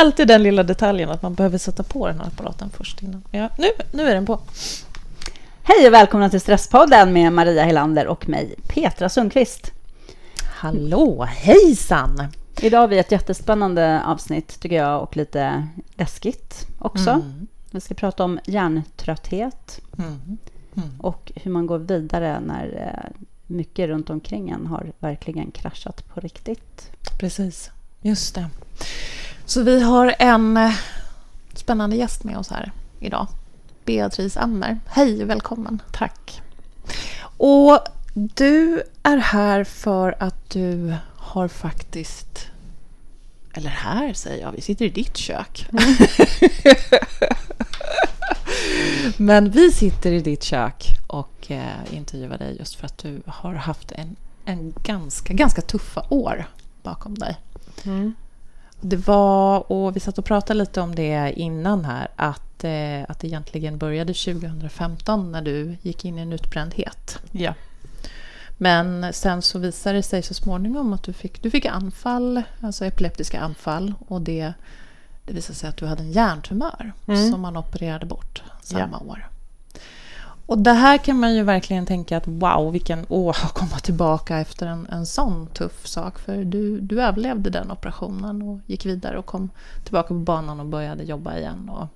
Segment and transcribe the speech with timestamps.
[0.00, 3.22] alltid den lilla detaljen att man behöver sätta på den här apparaten först innan.
[3.30, 4.40] Ja, nu, nu är den på.
[5.62, 9.72] Hej och välkomna till Stresspodden med Maria Helander och mig, Petra Sundqvist.
[10.44, 12.28] Hallå, hejsan!
[12.60, 17.10] Idag har vi ett jättespännande avsnitt tycker jag och lite läskigt också.
[17.10, 17.46] Mm.
[17.70, 20.38] Vi ska prata om hjärntrötthet mm.
[20.76, 21.00] Mm.
[21.00, 26.20] och hur man går vidare när eh, mycket runt omkring en har verkligen kraschat på
[26.20, 26.90] riktigt.
[27.18, 27.70] Precis,
[28.02, 28.46] just det.
[29.50, 30.74] Så vi har en eh,
[31.54, 33.26] spännande gäst med oss här idag.
[33.84, 34.80] Beatrice Ammer.
[34.86, 35.82] Hej, välkommen.
[35.92, 36.42] Tack.
[37.36, 37.78] Och
[38.14, 42.46] du är här för att du har faktiskt...
[43.52, 45.68] Eller här säger jag, vi sitter i ditt kök.
[45.72, 45.84] Mm.
[49.16, 53.54] Men vi sitter i ditt kök och eh, intervjuar dig just för att du har
[53.54, 56.44] haft en, en ganska, ganska tuffa år
[56.82, 57.36] bakom dig.
[57.84, 58.14] Mm.
[58.80, 63.20] Det var, och vi satt och pratade lite om det innan här, att, eh, att
[63.20, 67.18] det egentligen började 2015 när du gick in i en utbrändhet.
[67.32, 67.54] Ja.
[68.62, 72.84] Men sen så visade det sig så småningom att du fick, du fick anfall, alltså
[72.84, 74.52] epileptiska anfall och det,
[75.24, 77.30] det visade sig att du hade en hjärntumör mm.
[77.30, 79.12] som man opererade bort samma ja.
[79.12, 79.29] år.
[80.50, 84.38] Och det här kan man ju verkligen tänka att wow, vilken åh, att komma tillbaka
[84.38, 86.18] efter en, en sån tuff sak.
[86.18, 89.50] För du, du överlevde den operationen och gick vidare och kom
[89.84, 91.86] tillbaka på banan och började jobba igen och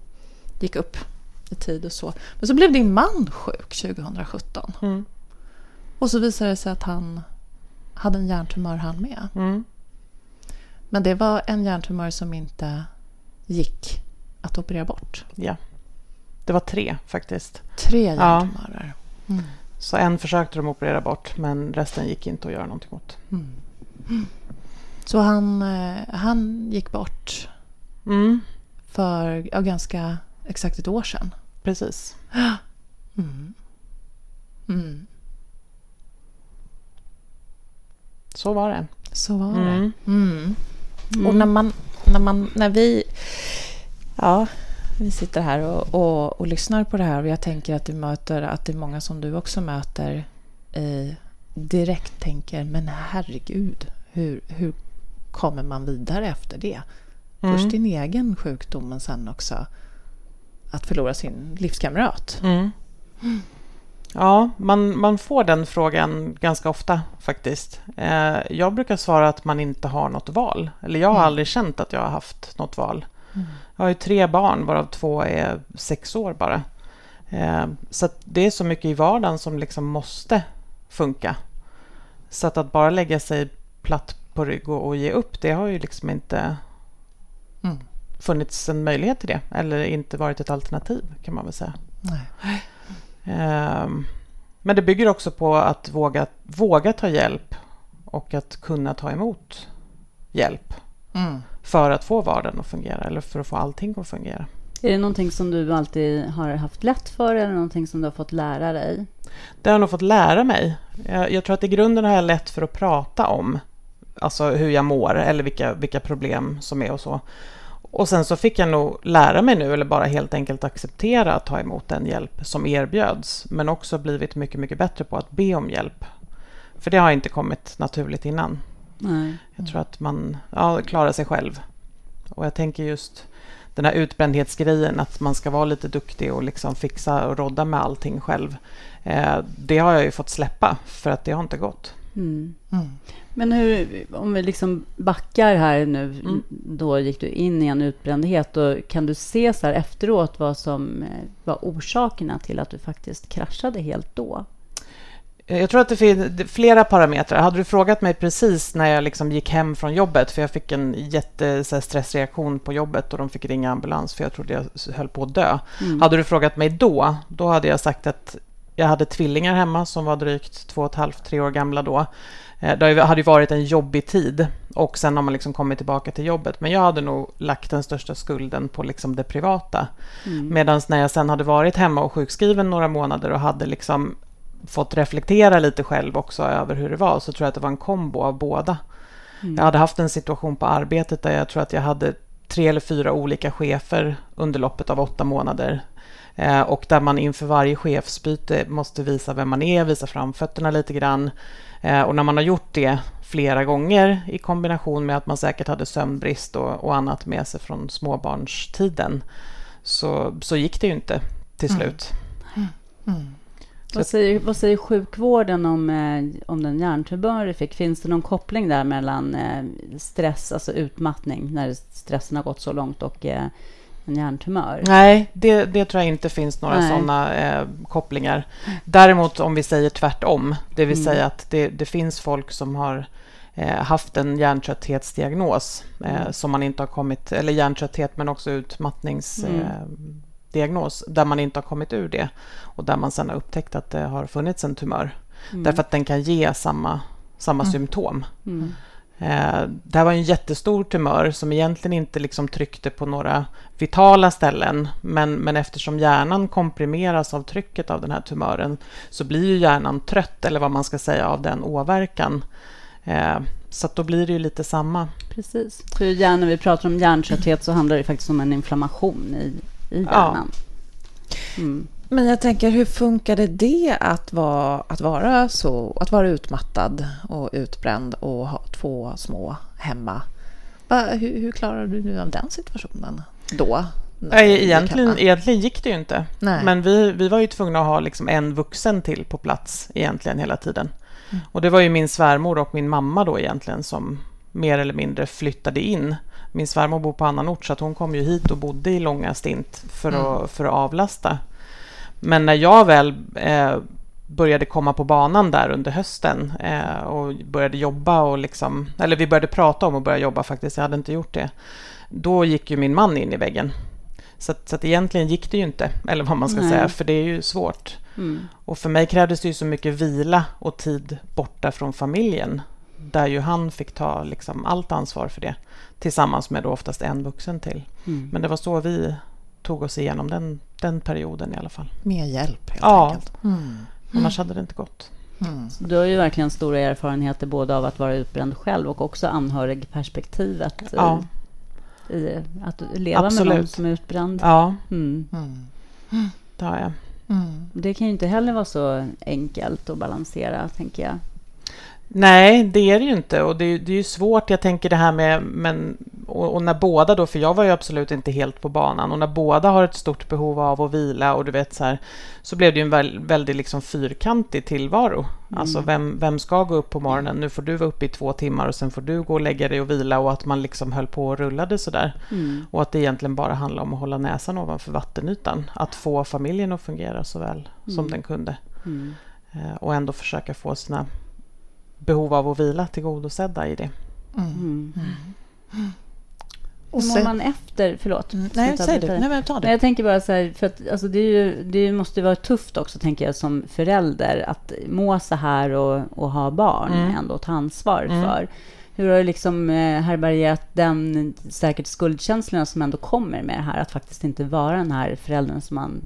[0.61, 0.97] gick upp
[1.51, 2.13] i tid och så.
[2.39, 4.73] Men så blev din man sjuk 2017.
[4.83, 5.05] Mm.
[5.99, 7.21] Och så visade det sig att han
[7.95, 9.29] hade en hjärntumör han med.
[9.35, 9.65] Mm.
[10.89, 12.85] Men det var en hjärntumör som inte
[13.47, 14.01] gick
[14.41, 15.25] att operera bort.
[15.35, 15.57] Ja.
[16.45, 17.63] Det var tre faktiskt.
[17.77, 18.93] Tre hjärntumörer.
[19.27, 19.35] Ja.
[19.35, 19.45] Mm.
[19.79, 23.17] Så en försökte de operera bort men resten gick inte att göra någonting åt.
[23.33, 24.27] Mm.
[25.05, 27.49] Så han, eh, han gick bort
[28.07, 28.41] mm.
[28.91, 31.35] för ja, ganska exakt ett år sedan?
[31.63, 32.17] Precis.
[33.17, 33.55] Mm.
[34.69, 35.07] Mm.
[38.35, 38.87] Så var det.
[39.13, 39.91] Så var det.
[40.07, 40.57] Mm.
[41.27, 41.73] Och när man,
[42.05, 43.03] när man, när vi,
[44.17, 44.47] ja,
[44.99, 47.93] vi sitter här och, och, och, lyssnar på det här och jag tänker att du
[47.93, 50.25] möter, att det är många som du också möter
[50.73, 51.15] eh,
[51.55, 54.73] direkt tänker, men herregud, hur, hur
[55.31, 56.81] kommer man vidare efter det?
[57.41, 57.59] Mm.
[57.59, 59.67] Först din egen sjukdom, men sen också
[60.71, 62.41] att förlora sin livskamrat.
[62.43, 62.71] Mm.
[64.13, 67.81] Ja, man, man får den frågan ganska ofta faktiskt.
[67.97, 70.71] Eh, jag brukar svara att man inte har något val.
[70.81, 71.27] Eller jag har mm.
[71.27, 73.05] aldrig känt att jag har haft något val.
[73.77, 76.63] Jag har ju tre barn varav två är sex år bara.
[77.29, 80.43] Eh, så det är så mycket i vardagen som liksom måste
[80.89, 81.37] funka.
[82.31, 83.49] Så att, att bara lägga sig
[83.83, 86.57] platt på rygg och, och ge upp, det har ju liksom inte
[87.63, 87.79] mm.
[88.19, 89.41] funnits en möjlighet till det.
[89.51, 91.75] Eller inte varit ett alternativ kan man väl säga.
[92.01, 92.63] Nej.
[93.25, 93.89] Eh,
[94.63, 97.55] men det bygger också på att våga, våga ta hjälp
[98.05, 99.69] och att kunna ta emot
[100.33, 100.75] hjälp.
[101.15, 104.47] Mm för att få vardagen att fungera eller för att få allting att fungera.
[104.83, 108.13] Är det någonting som du alltid har haft lätt för eller någonting som du har
[108.13, 109.07] fått lära dig?
[109.63, 110.77] Det har jag nog fått lära mig.
[111.09, 113.59] Jag, jag tror att i grunden har jag lätt för att prata om
[114.21, 117.21] alltså hur jag mår eller vilka, vilka problem som är och så.
[117.91, 121.47] Och sen så fick jag nog lära mig nu, eller bara helt enkelt acceptera att
[121.47, 125.55] ta emot den hjälp som erbjöds, men också blivit mycket, mycket bättre på att be
[125.55, 126.05] om hjälp.
[126.79, 128.59] För det har inte kommit naturligt innan.
[128.99, 129.37] Nej.
[129.57, 131.61] Jag tror att man ja, klarar sig själv.
[132.29, 133.27] Och jag tänker just
[133.75, 137.81] den här utbrändhetsgrejen, att man ska vara lite duktig och liksom fixa och rodda med
[137.81, 138.57] allting själv.
[139.03, 141.95] Eh, det har jag ju fått släppa, för att det har inte gått.
[142.17, 142.55] Mm.
[142.71, 142.87] Mm.
[143.35, 146.43] Men hur, om vi liksom backar här nu, mm.
[146.49, 148.57] då gick du in i en utbrändhet.
[148.57, 151.09] Och kan du se så här efteråt vad som eh,
[151.45, 154.45] var orsakerna till att du faktiskt kraschade helt då?
[155.47, 157.43] Eh, jag tror att det finns flera parametrar.
[157.43, 160.73] Hade du frågat mig precis när jag liksom gick hem från jobbet, för jag fick
[160.73, 165.23] en jättestressreaktion på jobbet och de fick ringa ambulans för jag trodde jag höll på
[165.23, 165.59] att dö.
[165.81, 166.03] Mm.
[166.03, 168.37] Hade du frågat mig då, då hade jag sagt att
[168.77, 172.07] jag hade tvillingar hemma som var drygt två och ett halvt, tre år gamla då.
[172.61, 176.11] Eh, det hade ju varit en jobbig tid och sen har man liksom kommit tillbaka
[176.11, 176.61] till jobbet.
[176.61, 179.89] Men jag hade nog lagt den största skulden på liksom det privata.
[180.27, 180.55] Mm.
[180.55, 184.17] Medan när jag sen hade varit hemma och sjukskriven några månader och hade liksom
[184.67, 187.69] fått reflektera lite själv också över hur det var så tror jag att det var
[187.69, 188.79] en kombo av båda.
[189.43, 189.55] Mm.
[189.55, 192.15] Jag hade haft en situation på arbetet där jag tror att jag hade
[192.49, 195.81] tre eller fyra olika chefer under loppet av åtta månader.
[196.35, 200.71] Eh, och där man inför varje chefsbyte måste visa vem man är, visa fram fötterna
[200.71, 201.31] lite grann.
[201.81, 205.69] Eh, och när man har gjort det flera gånger i kombination med att man säkert
[205.69, 209.25] hade sömnbrist och, och annat med sig från småbarnstiden
[209.83, 211.21] så, så gick det ju inte
[211.57, 211.81] till mm.
[211.81, 212.11] slut.
[212.57, 212.69] Mm.
[213.07, 213.35] Mm.
[213.95, 217.75] Vad, säger, vad säger sjukvården om, eh, om den hjärntumör du fick?
[217.75, 219.65] Finns det någon koppling där mellan eh,
[219.99, 223.45] stress, alltså utmattning, när stressen har gått så långt och eh,
[224.05, 224.83] en hjärntumör?
[224.87, 228.47] Nej, det, det tror jag inte finns några sådana eh, kopplingar.
[228.85, 231.05] Däremot om vi säger tvärtom, det vill mm.
[231.05, 233.07] säga att det, det finns folk som har
[233.79, 236.33] haft en hjärntrötthetsdiagnos eh, mm.
[236.33, 240.23] som man inte har kommit, eller hjärntrötthet men också utmattningsdiagnos mm.
[241.07, 242.29] Där man inte har kommit ur det
[242.61, 245.17] och där man sen har upptäckt att det har funnits en tumör.
[245.53, 245.65] Mm.
[245.65, 247.01] Därför att den kan ge samma,
[247.39, 247.73] samma mm.
[247.73, 248.25] symptom.
[248.47, 248.75] Mm.
[249.19, 253.47] Eh, det här var en jättestor tumör som egentligen inte liksom tryckte på några
[253.79, 254.89] vitala ställen.
[255.01, 258.77] Men, men eftersom hjärnan komprimeras av trycket av den här tumören
[259.11, 262.45] så blir ju hjärnan trött, eller vad man ska säga, av den åverkan.
[263.05, 263.39] Eh,
[263.71, 265.09] så då blir det ju lite samma.
[265.31, 265.83] Precis.
[265.99, 269.53] För när vi pratar om hjärntrötthet så handlar det faktiskt om en inflammation i,
[269.91, 270.51] i hjärnan.
[270.53, 271.37] Ja.
[271.57, 271.87] Mm.
[272.09, 277.51] Men jag tänker, hur funkade det att vara, att vara så, att vara utmattad och
[277.53, 280.23] utbränd och ha två små hemma?
[280.89, 283.85] Hur, hur klarade du dig av den situationen då?
[284.19, 286.27] Nej, egentligen, egentligen gick det ju inte.
[286.39, 286.65] Nej.
[286.65, 290.39] Men vi, vi var ju tvungna att ha liksom en vuxen till på plats egentligen
[290.39, 290.89] hela tiden.
[291.31, 291.45] Mm.
[291.53, 294.19] Och det var ju min svärmor och min mamma då egentligen som
[294.53, 296.17] mer eller mindre flyttade in.
[296.57, 299.01] Min svärmor bor på annan ort så att hon kom ju hit och bodde i
[299.01, 300.27] långa stint för, mm.
[300.27, 301.39] att, för att avlasta.
[302.21, 303.77] Men när jag väl eh,
[304.27, 309.27] började komma på banan där under hösten eh, och började jobba och liksom, eller vi
[309.27, 311.51] började prata om att börja jobba faktiskt, jag hade inte gjort det.
[312.09, 313.73] Då gick ju min man in i väggen.
[314.39, 316.71] Så att, så att egentligen gick det ju inte, eller vad man ska Nej.
[316.71, 317.97] säga, för det är ju svårt.
[318.17, 318.49] Mm.
[318.65, 322.63] Och för mig krävdes det ju så mycket vila och tid borta från familjen.
[323.11, 325.55] Där ju han fick ta liksom allt ansvar för det.
[325.99, 327.83] Tillsammans med då oftast en vuxen till.
[328.07, 328.29] Mm.
[328.33, 329.15] Men det var så vi
[329.63, 331.93] tog oss igenom den, den perioden i alla fall.
[332.03, 333.11] Med hjälp helt ja.
[333.11, 333.45] enkelt.
[333.45, 333.77] Mm.
[334.13, 335.11] Annars hade det inte gått.
[335.39, 335.69] Mm.
[335.79, 340.83] Du har ju verkligen stora erfarenheter både av att vara utbränd själv och också anhörigperspektivet.
[340.93, 341.25] Ja.
[342.09, 343.49] I, i att leva Absolut.
[343.49, 344.41] med någon som är utbränd.
[344.43, 345.29] Ja, mm.
[345.33, 346.31] mm.
[346.57, 346.93] det har jag.
[347.29, 347.71] Mm.
[347.73, 351.19] Det kan ju inte heller vara så enkelt att balansera, tänker jag.
[352.17, 353.43] Nej, det är det ju inte.
[353.43, 354.51] Och det, det är ju svårt.
[354.51, 355.43] Jag tänker det här med...
[355.43, 359.13] Men, och, och, när båda då, för jag var ju absolut inte helt på banan.
[359.13, 361.99] Och när båda har ett stort behov av att vila och du vet så här.
[362.43, 365.19] Så blev det ju en väl, väldigt liksom fyrkantig tillvaro.
[365.19, 365.61] Mm.
[365.61, 367.37] Alltså vem, vem ska gå upp på morgonen?
[367.37, 369.69] Nu får du vara uppe i två timmar och sen får du gå och lägga
[369.69, 370.19] dig och vila.
[370.19, 372.15] Och att man liksom höll på och rullade sådär.
[372.31, 372.67] Mm.
[372.71, 375.71] Och att det egentligen bara handlar om att hålla näsan ovanför vattenytan.
[375.75, 377.97] Att få familjen att fungera så väl mm.
[377.97, 378.57] som den kunde.
[378.87, 379.15] Mm.
[379.53, 381.07] Eh, och ändå försöka få sina
[382.05, 383.91] behov av att vila tillgodosedda i det.
[384.37, 384.53] Mm.
[384.53, 384.93] Mm.
[385.73, 385.93] mm.
[386.95, 387.97] Och Hur mår man efter?
[388.01, 388.33] Förlåt.
[388.33, 388.51] Mm.
[388.55, 389.07] Nej, säg du.
[389.07, 389.71] Nej, men ta det.
[389.71, 392.99] jag tänker bara så här, för att, alltså, det, ju, det måste vara tufft också,
[392.99, 397.17] tänker jag, som förälder att må så här och, och ha barn mm.
[397.17, 398.23] ändå, ta ansvar mm.
[398.23, 398.49] för.
[398.97, 403.81] Hur har du liksom eh, härbärgerat den säkert skuldkänslorna som ändå kommer med det här,
[403.81, 406.03] att faktiskt inte vara den här föräldern som man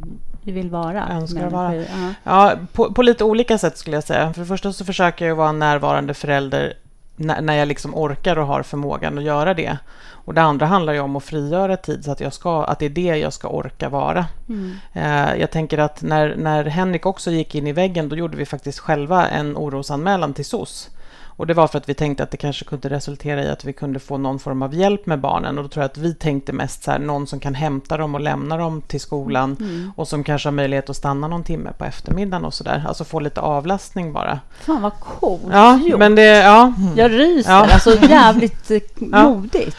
[0.52, 1.08] vill vara?
[1.08, 1.74] Önskar vara.
[1.74, 1.84] Ja,
[2.22, 4.32] ja på, på, lite olika sätt skulle jag säga.
[4.32, 6.74] För det första så försöker jag vara en närvarande förälder
[7.16, 9.78] när, när jag liksom orkar och har förmågan att göra det.
[10.10, 12.86] Och det andra handlar ju om att frigöra tid så att, jag ska, att det
[12.86, 14.26] är det jag ska orka vara.
[14.48, 14.76] Mm.
[14.92, 18.46] Eh, jag tänker att när, när Henrik också gick in i väggen, då gjorde vi
[18.46, 20.90] faktiskt själva en orosanmälan till SOS.
[21.38, 23.72] Och det var för att vi tänkte att det kanske kunde resultera i att vi
[23.72, 25.58] kunde få någon form av hjälp med barnen.
[25.58, 28.14] Och då tror jag att vi tänkte mest så här, någon som kan hämta dem
[28.14, 29.56] och lämna dem till skolan.
[29.60, 29.92] Mm.
[29.96, 32.84] Och som kanske har möjlighet att stanna någon timme på eftermiddagen och sådär.
[32.88, 34.40] Alltså få lite avlastning bara.
[34.60, 35.98] Fan vad coolt ja, gjort.
[35.98, 36.72] Men det, ja.
[36.78, 36.98] Mm.
[36.98, 37.50] Jag ryser.
[37.50, 37.72] Ja.
[37.72, 39.76] Alltså jävligt eh, modigt.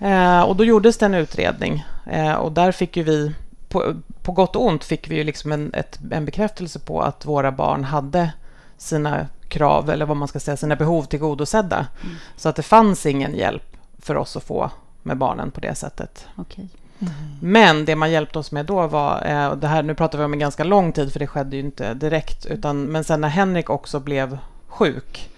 [0.00, 1.84] Eh, och då gjordes det en utredning.
[2.06, 3.32] Eh, och där fick ju vi
[3.68, 7.26] på, på gott och ont fick vi ju liksom en, ett, en bekräftelse på att
[7.26, 8.32] våra barn hade
[8.78, 11.86] sina krav, eller vad man ska säga, sina behov tillgodosedda.
[12.02, 12.16] Mm.
[12.36, 14.70] Så att det fanns ingen hjälp för oss att få
[15.02, 16.26] med barnen på det sättet.
[16.36, 16.64] Okay.
[16.98, 17.12] Mm.
[17.40, 20.24] Men det man hjälpte oss med då var, eh, och det här, nu pratar vi
[20.24, 23.28] om en ganska lång tid för det skedde ju inte direkt, utan, men sen när
[23.28, 25.30] Henrik också blev sjuk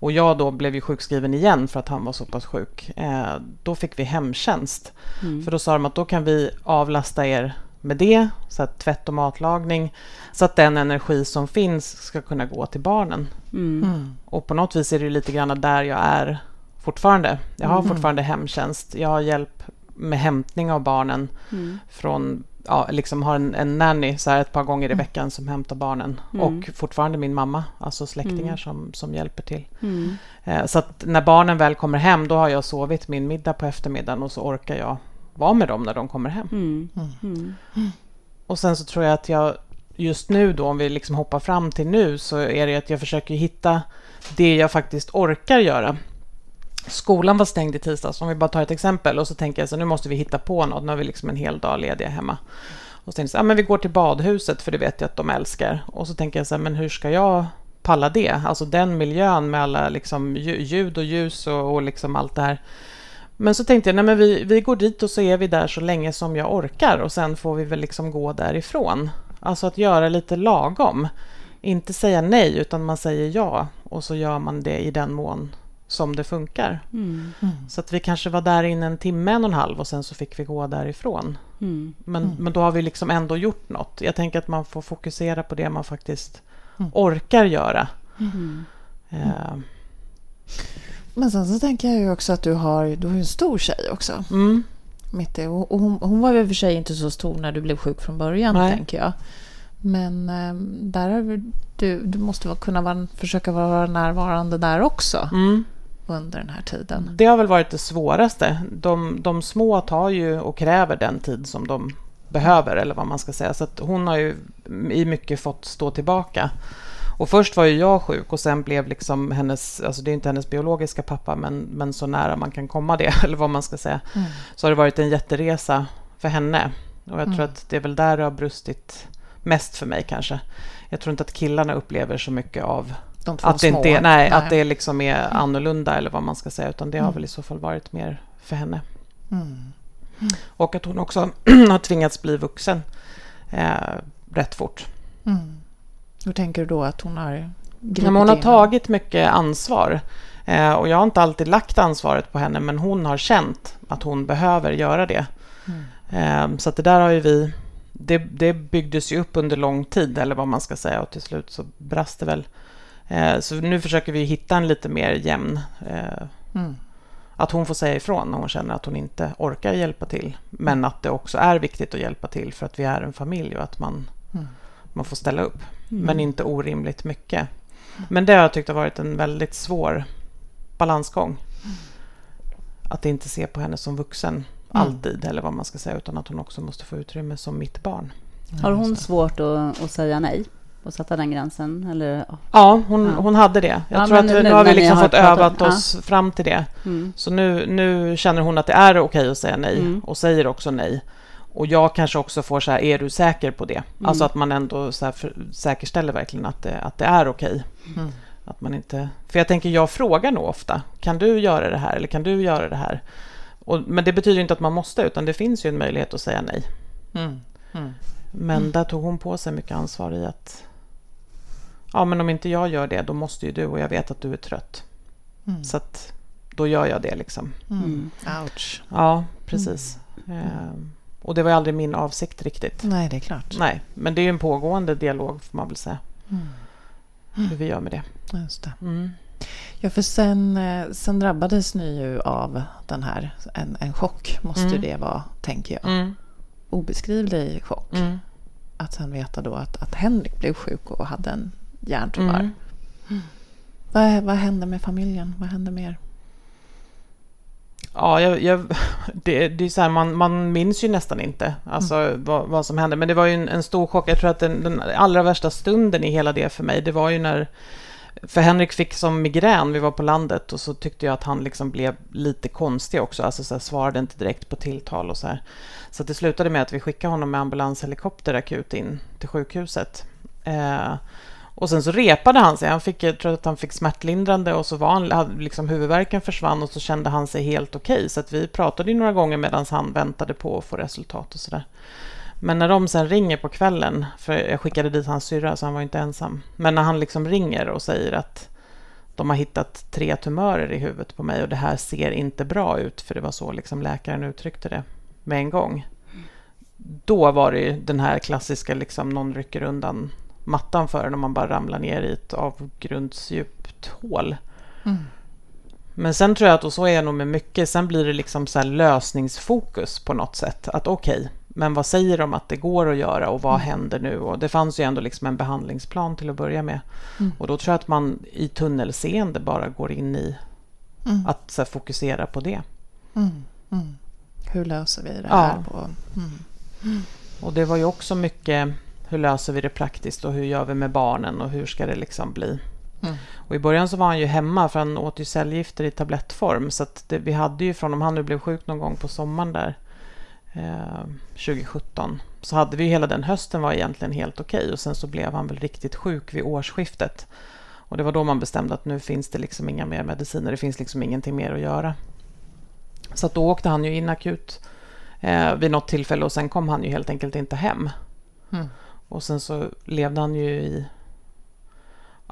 [0.00, 3.34] och jag då blev ju sjukskriven igen för att han var så pass sjuk, eh,
[3.62, 4.92] då fick vi hemtjänst.
[5.22, 5.42] Mm.
[5.44, 9.08] För då sa de att då kan vi avlasta er med det, så att tvätt
[9.08, 9.94] och matlagning,
[10.32, 13.28] så att den energi som finns ska kunna gå till barnen.
[13.52, 13.82] Mm.
[13.84, 14.16] mm.
[14.24, 16.38] Och på något vis är det lite grann där jag är
[16.78, 17.38] fortfarande.
[17.56, 17.88] Jag har mm.
[17.88, 18.94] fortfarande hemtjänst.
[18.94, 19.62] Jag har hjälp
[19.94, 21.78] med hämtning av barnen mm.
[21.88, 25.48] från ja, liksom har en, en nanny så här ett par gånger i veckan som
[25.48, 26.20] hämtar barnen.
[26.34, 26.46] Mm.
[26.46, 28.58] Och fortfarande min mamma, alltså släktingar Mm.
[28.58, 29.66] som, som hjälper till.
[29.82, 30.16] Mm.
[30.44, 33.66] Eh, så att när barnen väl kommer hem, då har jag sovit min middag på
[33.66, 34.96] eftermiddagen och så orkar jag
[35.40, 36.48] vara med dem när de kommer hem.
[36.52, 36.88] Mm.
[36.96, 37.54] Mm.
[37.76, 37.90] Mm.
[38.46, 39.56] Och sen så tror jag att jag
[39.96, 43.00] just nu då, om vi liksom hoppar fram till nu, så är det att jag
[43.00, 43.82] försöker hitta
[44.36, 45.96] det jag faktiskt orkar göra.
[46.86, 49.68] Skolan var stängd i tisdags, om vi bara tar ett exempel, och så tänker jag
[49.68, 52.08] så nu måste vi hitta på något, nu har vi liksom en hel dag lediga
[52.08, 52.38] hemma.
[53.04, 55.08] Och så tänkte jag så, ja, men vi går till badhuset, för det vet jag
[55.08, 55.84] att de älskar.
[55.86, 57.44] Och så tänker jag så här, men hur ska jag
[57.82, 58.42] palla det?
[58.46, 62.42] Alltså den miljön med alla liksom lju- ljud och ljus och, och liksom allt det
[62.42, 62.62] här.
[63.42, 65.66] Men så tänkte jag, nej men vi, vi går dit och så är vi där
[65.66, 69.10] så länge som jag orkar och sen får vi väl liksom gå därifrån.
[69.40, 71.08] Alltså att göra lite lagom.
[71.60, 75.54] Inte säga nej, utan man säger ja och så gör man det i den mån
[75.86, 76.80] som det funkar.
[76.92, 77.32] Mm.
[77.40, 77.54] Mm.
[77.68, 80.02] Så att vi kanske var där in en timme, en och en halv och sen
[80.02, 81.38] så fick vi gå därifrån.
[81.60, 81.94] Mm.
[82.04, 82.36] Men, Mm.
[82.38, 84.00] men då har vi liksom ändå gjort något.
[84.00, 86.42] Jag tänker att man får fokusera på det man faktiskt
[86.78, 86.90] Mm.
[86.94, 87.88] orkar göra.
[88.18, 88.64] Mm.
[89.10, 89.56] Eh,
[91.14, 93.90] Men sen så tänker jag ju också att du har, du har en stor tjej
[93.92, 94.24] också.
[94.30, 94.62] mm,
[95.10, 97.76] Mitt i, och hon, hon var ju för sig inte så stor när du blev
[97.76, 98.76] sjuk från början, Nej.
[98.76, 99.12] tänker jag.
[99.80, 101.40] Men ehm, där har
[101.76, 105.64] du, du måste kunna vara, försöka vara närvarande där också mm.
[106.06, 107.10] under den här tiden.
[107.14, 108.62] Det har väl varit det svåraste.
[108.72, 111.90] De, de små tar ju och kräver den tid som de
[112.28, 113.54] behöver, eller vad man ska säga.
[113.54, 114.36] Så hon har ju
[114.90, 116.50] i mycket fått stå tillbaka.
[117.20, 120.28] Och först var ju jag sjuk och sen blev liksom hennes, alltså det är inte
[120.28, 123.76] hennes biologiska pappa, men, men så nära man kan komma det, eller vad man ska
[123.78, 124.26] säga, Mm.
[124.54, 125.86] så har det varit en jätteresa
[126.18, 126.70] för henne.
[127.10, 127.44] Och jag tror Mm.
[127.44, 129.06] att det är väl där det har brustit
[129.42, 130.40] mest för mig kanske.
[130.88, 132.94] Jag tror inte att killarna upplever så mycket av
[133.42, 136.68] att det, inte är, nej, att det liksom är annorlunda eller vad man ska säga,
[136.68, 137.14] utan det har Mm.
[137.14, 138.80] väl i så fall varit mer för henne.
[139.30, 139.72] Mm.
[140.46, 141.20] Och att hon också
[141.70, 142.82] har tvingats bli vuxen
[143.50, 143.70] eh,
[144.34, 144.86] rätt fort.
[145.26, 145.59] Mm.
[146.24, 147.50] Hur tänker du då att hon har
[147.80, 148.42] gripit Men hon har in?
[148.42, 150.00] tagit mycket ansvar.
[150.44, 154.02] Eh, och jag har inte alltid lagt ansvaret på henne, men hon har känt att
[154.02, 155.26] hon behöver göra det.
[155.66, 156.52] Mm.
[156.52, 157.52] Eh, så att det där har ju vi...
[157.92, 161.22] Det, det byggdes ju upp under lång tid, eller vad man ska säga, och till
[161.22, 162.46] slut så brast det väl.
[163.08, 165.60] Eh, så nu försöker vi hitta en lite mer jämn...
[166.54, 166.76] Mm.
[167.36, 170.36] att hon får säga ifrån när hon känner att hon inte orkar hjälpa till.
[170.50, 173.56] Men att det också är viktigt att hjälpa till för att vi är en familj
[173.56, 174.46] och att man, Mm.
[174.92, 175.58] Man får ställa upp.
[175.90, 176.02] Mm.
[176.04, 177.48] Men inte orimligt mycket.
[178.08, 180.04] Men det har jag tyckt har varit en väldigt svår
[180.78, 181.36] balansgång.
[182.88, 186.28] Att inte se på henne som vuxen alltid, eller vad man ska säga, utan att
[186.28, 188.12] hon också måste få utrymme som mitt barn.
[188.62, 190.44] Har hon svårt att, att säga nej?
[190.82, 191.86] Och sätta den gränsen?
[191.90, 193.10] Eller, Ja, hon, Ja.
[193.22, 193.82] hon hade det.
[193.88, 195.66] Jag Ja, tror att nu- nu, har vi liksom har fått övat ja.
[195.68, 196.64] oss fram till det.
[196.84, 197.12] mm.
[197.16, 200.00] Så nu, nu känner hon att det är okej att säga nej Mm.
[200.00, 201.00] och säger också nej.
[201.52, 203.82] Och jag kanske också får så här, är du säker på det?
[203.98, 204.08] Mm.
[204.08, 207.64] Alltså att man ändå så här för, säkerställer verkligen att det, att det är okej.
[207.96, 208.12] Mm.
[208.44, 209.08] Att man inte...
[209.28, 212.42] För jag tänker, jag frågar nog ofta, kan du göra det här eller kan du
[212.42, 213.02] göra det här?
[213.58, 216.20] Och, men det betyder inte att man måste, utan det finns ju en möjlighet att
[216.20, 216.62] säga nej.
[217.14, 217.40] Mm.
[217.72, 217.94] Mm.
[218.30, 220.64] Men där tog hon på sig mycket ansvar i att
[221.92, 224.20] ja, men om inte jag gör det, då måste ju du och jag vet att
[224.20, 224.84] du är trött.
[225.46, 225.64] Mm.
[225.64, 226.12] Så att
[226.54, 227.52] då gör jag det liksom.
[227.70, 228.10] Mm.
[228.42, 228.82] Ouch.
[228.88, 229.98] Ja, precis.
[230.28, 230.92] Ehm,
[231.22, 232.82] och det var aldrig min avsikt riktigt.
[232.84, 233.56] Nej, det är klart.
[233.58, 235.98] Nej, men det är ju en pågående dialog får man väl säga,
[236.30, 236.46] Mm.
[237.48, 238.02] hur vi gör med det.
[238.38, 238.72] Just det.
[238.80, 239.10] Mm.
[239.78, 244.62] Ja, för sen, eh, sen drabbades ni ju av den här, en, en chock måste
[244.66, 244.80] Mm.
[244.80, 245.92] det vara, tänker jag.
[245.92, 246.14] Mm.
[246.70, 247.92] Obeskrivlig chock.
[247.92, 248.18] Mm.
[248.76, 252.50] Att sen veta då att, att Henrik blev sjuk och hade en hjärntumör.
[253.10, 253.20] Mm.
[253.92, 255.34] Vad, vad hände med familjen?
[255.38, 255.98] Vad hände med er?
[257.94, 258.66] Ja, jag, jag,
[259.14, 262.78] det, det är så här, man, man minns ju nästan inte alltså, vad, vad som
[262.78, 262.96] hände.
[262.96, 264.08] Men det var ju en, en stor chock.
[264.08, 267.10] Jag tror att den, den allra värsta stunden i hela det för mig, det var
[267.10, 267.48] ju när...
[268.22, 271.44] För Henrik fick som migrän, vi var på landet och så tyckte jag att han
[271.44, 273.22] liksom blev lite konstig också.
[273.22, 275.42] Alltså så här, svarade inte direkt på tilltal och så här.
[275.90, 280.04] Så det slutade med att vi skickade honom med ambulanshelikopter akut in till sjukhuset.
[280.44, 280.94] Eh,
[281.54, 282.68] och sen så repade han sig.
[282.68, 286.62] Han fick, jag tror att han fick smärtlindrande och så var han, liksom huvudvärken försvann
[286.62, 288.08] och så kände han sig helt okej.
[288.08, 291.40] Så att vi pratade ju några gånger medan han väntade på att få resultat och
[291.40, 291.64] sådär.
[292.42, 295.74] Men när de sen ringer på kvällen, för jag skickade dit hans syrra så han
[295.74, 296.42] var inte ensam.
[296.56, 298.48] Men när han liksom ringer och säger att
[299.16, 302.78] de har hittat tre tumörer i huvudet på mig och det här ser inte bra
[302.78, 304.82] ut, för det var så liksom läkaren uttryckte det
[305.24, 305.86] med en gång.
[307.04, 310.10] Då var det ju den här klassiska, liksom, någon rycker undan
[310.44, 314.36] mattan för en man bara ramlar ner i ett avgrundsdjupt hål.
[314.84, 314.98] Mm.
[315.94, 318.12] Men sen tror jag att, och så är jag nog med mycket, sen blir det
[318.12, 320.68] liksom så här lösningsfokus på något sätt.
[320.68, 323.66] Att okej, men vad säger de att det går att göra och vad mm.
[323.66, 324.18] händer nu?
[324.18, 326.80] Och det fanns ju ändå liksom en behandlingsplan till att börja med.
[327.18, 327.32] Mm.
[327.38, 330.36] Och då tror jag att man i tunnelseende bara går in i
[331.06, 331.26] mm.
[331.26, 332.60] att här, fokusera på det.
[333.14, 333.44] Mm.
[333.70, 333.96] Mm.
[334.52, 335.56] Hur löser vi det här?
[335.56, 335.64] Ja.
[335.70, 335.86] På?
[337.40, 338.68] Och det var ju också mycket
[339.10, 341.94] hur löser vi det praktiskt och hur gör vi med barnen och hur ska det
[341.94, 342.58] liksom bli?
[343.02, 343.14] Mm.
[343.48, 346.70] Och I början så var han ju hemma för han åt ju cellgifter i tablettform.
[346.70, 349.52] Så det, vi hade ju från om han nu blev sjuk någon gång på sommaren
[349.52, 349.78] där
[350.52, 354.94] eh, 2017 så hade vi hela den hösten var egentligen helt okej okay, och sen
[354.94, 357.26] så blev han väl riktigt sjuk vid årsskiftet.
[357.62, 360.56] Och det var då man bestämde att nu finns det liksom inga mer mediciner, det
[360.56, 361.94] finns liksom ingenting mer att göra.
[363.14, 364.60] Så att då åkte han ju in akut
[365.20, 367.90] eh, vid något tillfälle och sen kom han ju helt enkelt inte hem.
[368.52, 368.68] Mm.
[369.10, 370.84] Och sen så levde han ju i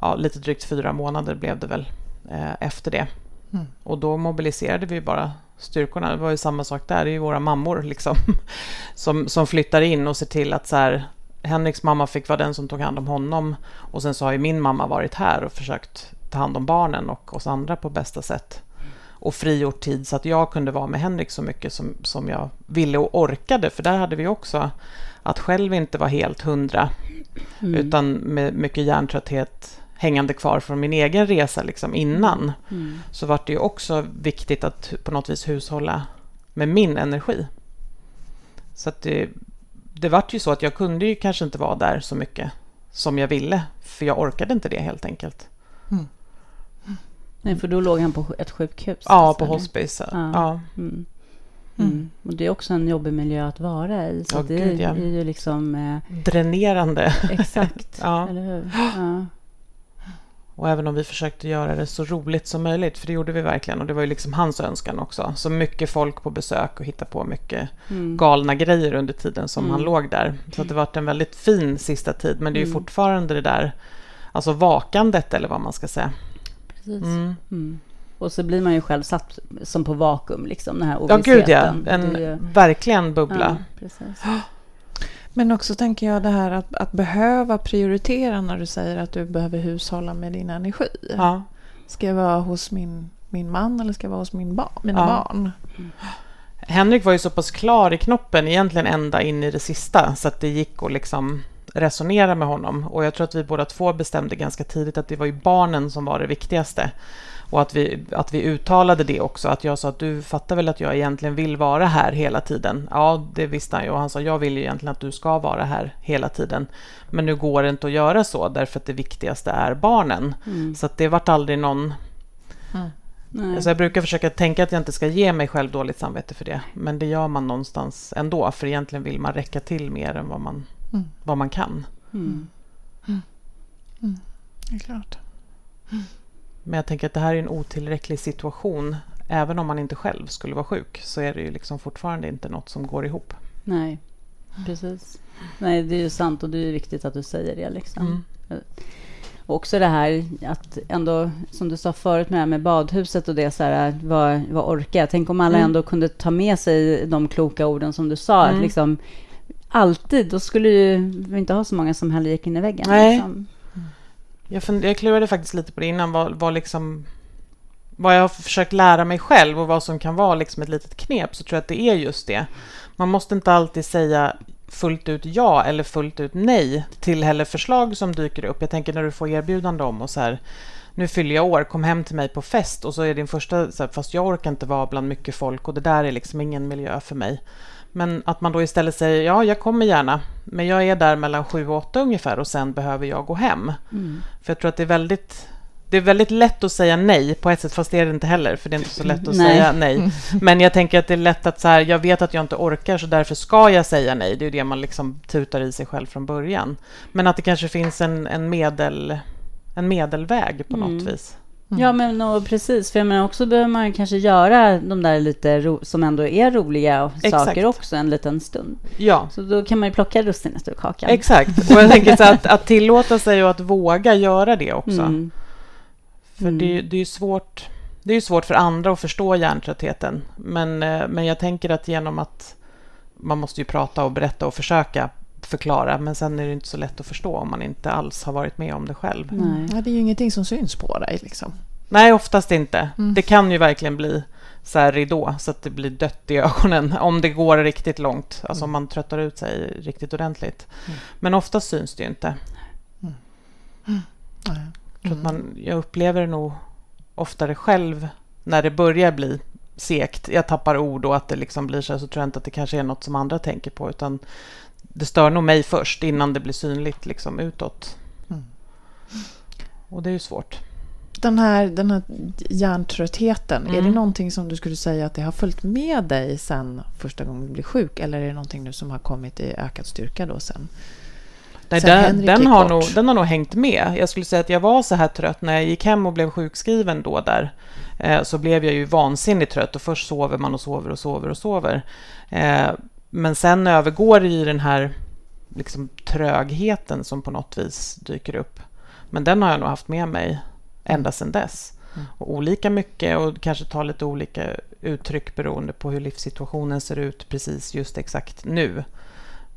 [0.00, 1.88] ja, lite drygt fyra månader blev det väl
[2.30, 3.06] eh, efter det.
[3.52, 3.66] Mm.
[3.82, 6.11] Och då mobiliserade vi bara styrkorna.
[6.11, 8.16] Det var ju samma sak där, det är ju våra mammor liksom
[8.94, 11.04] som, som flyttar in och ser till att så här,
[11.42, 14.38] Henriks mamma fick vara den som tog hand om honom och sen så har ju
[14.38, 18.23] min mamma varit här och försökt ta hand om barnen och oss andra på bästa
[18.23, 18.62] sätt
[19.20, 22.50] och frigjort tid så att jag kunde vara med Henrik så mycket som, som jag
[22.66, 23.70] ville och orkade.
[23.70, 24.70] För där hade vi också
[25.28, 26.90] att själv inte vara helt hundra
[27.61, 27.75] mm.
[27.75, 33.00] utan med mycket hjärntrötthet hängande kvar från min egen resa liksom innan mm.
[33.11, 36.06] så var det ju också viktigt att på något vis hushålla
[36.54, 37.47] med min energi.
[38.75, 39.28] Så att det,
[39.94, 42.50] det vart ju så att jag kunde ju kanske inte vara där så mycket
[42.90, 45.49] som jag ville för jag orkade inte det helt enkelt.
[45.90, 46.08] Mm.
[47.42, 49.04] Nej, för då låg han på ett sjukhus?
[49.04, 50.02] Ja, alltså, på hospice.
[50.12, 50.30] Ja.
[50.35, 50.61] ja.
[50.76, 51.06] Mm.
[51.78, 52.11] Mm.
[52.23, 54.25] Och det är också en jobbig miljö att vara i.
[54.25, 54.88] Så ja, det gud, ja.
[54.88, 55.75] är ju liksom...
[55.75, 57.14] Eh, Dränerande.
[57.30, 58.28] Exakt, ja.
[58.28, 58.70] eller hur?
[58.97, 59.26] Ja.
[60.58, 63.40] Och även om vi försökte göra det så roligt som möjligt, för det gjorde vi
[63.40, 65.33] verkligen, och det var ju liksom hans önskan också.
[65.37, 68.16] Så mycket folk på besök och hitta på mycket mm.
[68.16, 69.72] galna grejer under tiden som mm.
[69.72, 70.35] han låg där.
[70.53, 72.72] Så det var en väldigt fin sista tid, men det är ju mm.
[72.72, 73.72] fortfarande det där,
[74.33, 76.12] alltså vakandet eller vad man ska säga.
[76.68, 77.03] Precis.
[77.50, 77.81] Mm.
[78.18, 81.22] Och så blir man ju själv satt som på vakuum, liksom, den här ovissheten.
[81.26, 81.92] Ja, gud ja.
[81.92, 82.38] En ju...
[82.40, 83.57] verkligen bubbla.
[83.59, 84.22] Ja, precis.
[85.33, 89.24] Men också tänker jag det här att, att behöva prioritera när du säger att du
[89.24, 90.88] behöver hushålla med din energi.
[91.16, 91.42] Ja.
[91.87, 95.00] Ska jag vara hos min, min man eller ska jag vara hos min ba mina
[95.00, 95.07] ja.
[95.07, 95.50] barn?
[95.78, 95.90] Mm.
[96.57, 100.28] Henrik var ju så pass klar i knoppen egentligen ända in i det sista så
[100.28, 101.42] att det gick att liksom
[101.74, 102.85] resonera med honom.
[102.85, 105.90] Och jag tror att vi båda två bestämde ganska tidigt att det var ju barnen
[105.90, 106.90] som var det viktigaste.
[107.50, 110.68] Och att vi, att vi uttalade det också, att jag sa att du fattar väl
[110.68, 112.88] att jag egentligen vill vara här hela tiden?
[112.90, 115.38] Ja, det visste han ju och han sa jag vill ju egentligen att du ska
[115.38, 116.66] vara här hela tiden.
[117.11, 120.34] Men nu går det inte att göra så därför att det viktigaste är barnen.
[120.46, 120.74] Mm.
[120.74, 121.94] Så att det vart aldrig någon...
[123.34, 123.54] Mm.
[123.54, 126.44] Alltså jag brukar försöka tänka att jag inte ska ge mig själv dåligt samvete för
[126.44, 126.61] det.
[126.74, 130.40] Men det gör man någonstans ändå, för egentligen vill man räcka till mer än vad
[130.40, 131.04] man, mm.
[131.22, 131.87] vad man kan.
[132.12, 132.48] Mm.
[133.06, 133.22] Mm.
[134.02, 134.20] mm.
[134.70, 135.18] Det är klart.
[136.68, 138.96] Men jag tänker att det här är en otillräcklig situation.
[139.28, 142.48] Även om man inte själv skulle vara sjuk så är det ju liksom fortfarande inte
[142.48, 143.35] något som går ihop.
[143.64, 143.98] Nej,
[144.66, 145.18] precis.
[145.59, 147.70] Nej, det är ju sant och det är viktigt att du säger det.
[147.70, 148.07] Liksom.
[148.48, 148.62] Mm.
[149.46, 153.50] Och också det här att ändå, som du sa förut med, med badhuset och det,
[153.50, 155.11] så här, vad, vad orkar jag?
[155.11, 155.64] Tänk om alla mm.
[155.64, 158.44] ändå kunde ta med sig de kloka orden som du sa.
[158.44, 158.57] Mm.
[158.57, 158.96] Att liksom,
[159.68, 162.87] alltid, då skulle vi inte ha så många som heller gick in i väggen.
[162.88, 163.16] Nej.
[163.16, 163.46] Liksom.
[164.48, 167.06] Jag, fund, jag klurade faktiskt lite på det innan, vad, vad, liksom,
[167.96, 170.96] vad jag har försökt lära mig själv och vad som kan vara liksom ett litet
[170.96, 172.46] knep, så tror jag att det är just det.
[172.96, 174.37] Man måste inte alltid säga
[174.68, 178.61] fullt ut ja eller fullt ut nej till heller förslag som dyker upp.
[178.61, 180.40] Jag tänker när du får erbjudande om och så här,
[180.94, 183.72] nu fyller jag år, kom hem till mig på fest och så är din första,
[183.72, 186.40] så här, fast jag orkar inte vara bland mycket folk och det där är liksom
[186.40, 187.42] ingen miljö för mig.
[187.98, 191.44] Men att man då istället säger ja, jag kommer gärna, men jag är där mellan
[191.44, 193.72] sju och åtta ungefär och sen behöver jag gå hem.
[193.92, 194.22] Mm.
[194.42, 195.48] För jag tror att det är väldigt
[195.90, 198.26] det är väldigt lätt att säga nej på ett sätt, fast det är det inte
[198.26, 199.46] heller, för det är inte så lätt att nej.
[199.46, 200.12] säga nej.
[200.40, 202.56] Men jag tänker att det är lätt att så här, jag vet att jag inte
[202.56, 204.37] orkar, så därför ska jag säga nej.
[204.37, 206.76] Det är det man liksom tutar i sig själv från början.
[207.12, 209.18] Men att det kanske finns en, en, medel,
[209.74, 211.04] en medelväg på något mm.
[211.04, 211.37] vis.
[211.70, 211.83] Mm.
[211.83, 212.90] Ja, men och precis.
[212.90, 216.50] För jag menar, också behöver man kanske göra de där lite ro, som ändå är
[216.50, 217.44] roliga Exakt.
[217.44, 218.78] saker också en liten stund.
[218.96, 219.28] Ja.
[219.31, 221.11] Så då kan man ju plocka russinet ur kakan.
[221.11, 221.70] Exakt.
[221.70, 225.00] Och jag tänker så att, att tillåta sig och att våga göra det också.
[225.00, 225.31] Mm.
[226.35, 226.59] För mm.
[226.59, 227.68] Det, det är ju svårt.
[228.02, 230.22] Det är svårt för andra att förstå hjärntröttheten.
[230.37, 232.54] Men, eh, men jag tänker att genom att
[233.16, 235.11] man måste ju prata och berätta och försöka
[235.48, 238.32] förklara, men sen är det inte så lätt att förstå om man inte alls har
[238.32, 239.32] varit med om det själv.
[239.32, 239.68] Nej.
[239.72, 241.18] Ja, det är ju ingenting som syns på dig.
[241.22, 241.52] Liksom.
[241.88, 242.90] Nej, oftast inte.
[242.98, 243.14] Mm.
[243.14, 244.22] Det kan ju verkligen bli
[244.62, 248.42] så här ridå så att det blir dött i ögonen om det går riktigt långt.
[248.48, 248.82] Alltså om mm.
[248.82, 250.66] man tröttar ut sig riktigt ordentligt.
[250.87, 250.98] Mm.
[251.20, 252.34] Men ofta syns det ju inte.
[253.02, 254.00] Mm.
[255.04, 255.22] Mm.
[255.22, 256.52] Man, jag upplever det nog
[257.14, 258.08] oftare själv
[258.44, 259.40] när det börjar bli
[259.76, 260.28] sekt.
[260.28, 262.44] Jag tappar ord och att det liksom blir så här, så tror jag inte att
[262.44, 264.18] det kanske är något som andra tänker på utan
[264.98, 267.96] det stör nog mig först innan det blir synligt liksom utåt.
[268.30, 268.44] Mm.
[269.88, 270.58] Och det är ju svårt.
[271.20, 272.02] Den här, den här
[272.48, 273.72] hjärntröttheten, mm.
[273.72, 273.94] är det mm.
[273.94, 277.52] någonting som du skulle säga att det har följt med dig sen första gången du
[277.52, 278.00] blev sjuk?
[278.00, 280.68] Eller är det någonting nu som har kommit i ökad styrka då sen?
[281.68, 283.94] Nej, den, den har nog, den har nog hängt med.
[283.96, 286.30] Jag skulle säga att jag var så här trött när jag gick hem och blev
[286.30, 287.52] sjukskriven då där.
[287.98, 291.28] Eh, så blev jag ju vansinnigt trött och först sover man och sover och sover
[291.28, 291.82] och sover.
[292.30, 292.70] Eh,
[293.11, 294.94] men sen övergår det i den här
[295.55, 298.61] liksom, trögheten som på något vis dyker upp.
[299.11, 300.38] Men den har jag nog haft med mig
[300.85, 301.73] ända sedan dess.
[301.94, 302.07] Mm.
[302.18, 304.42] Och olika mycket och kanske tar lite olika
[304.81, 308.85] uttryck beroende på hur livssituationen ser ut precis just exakt nu.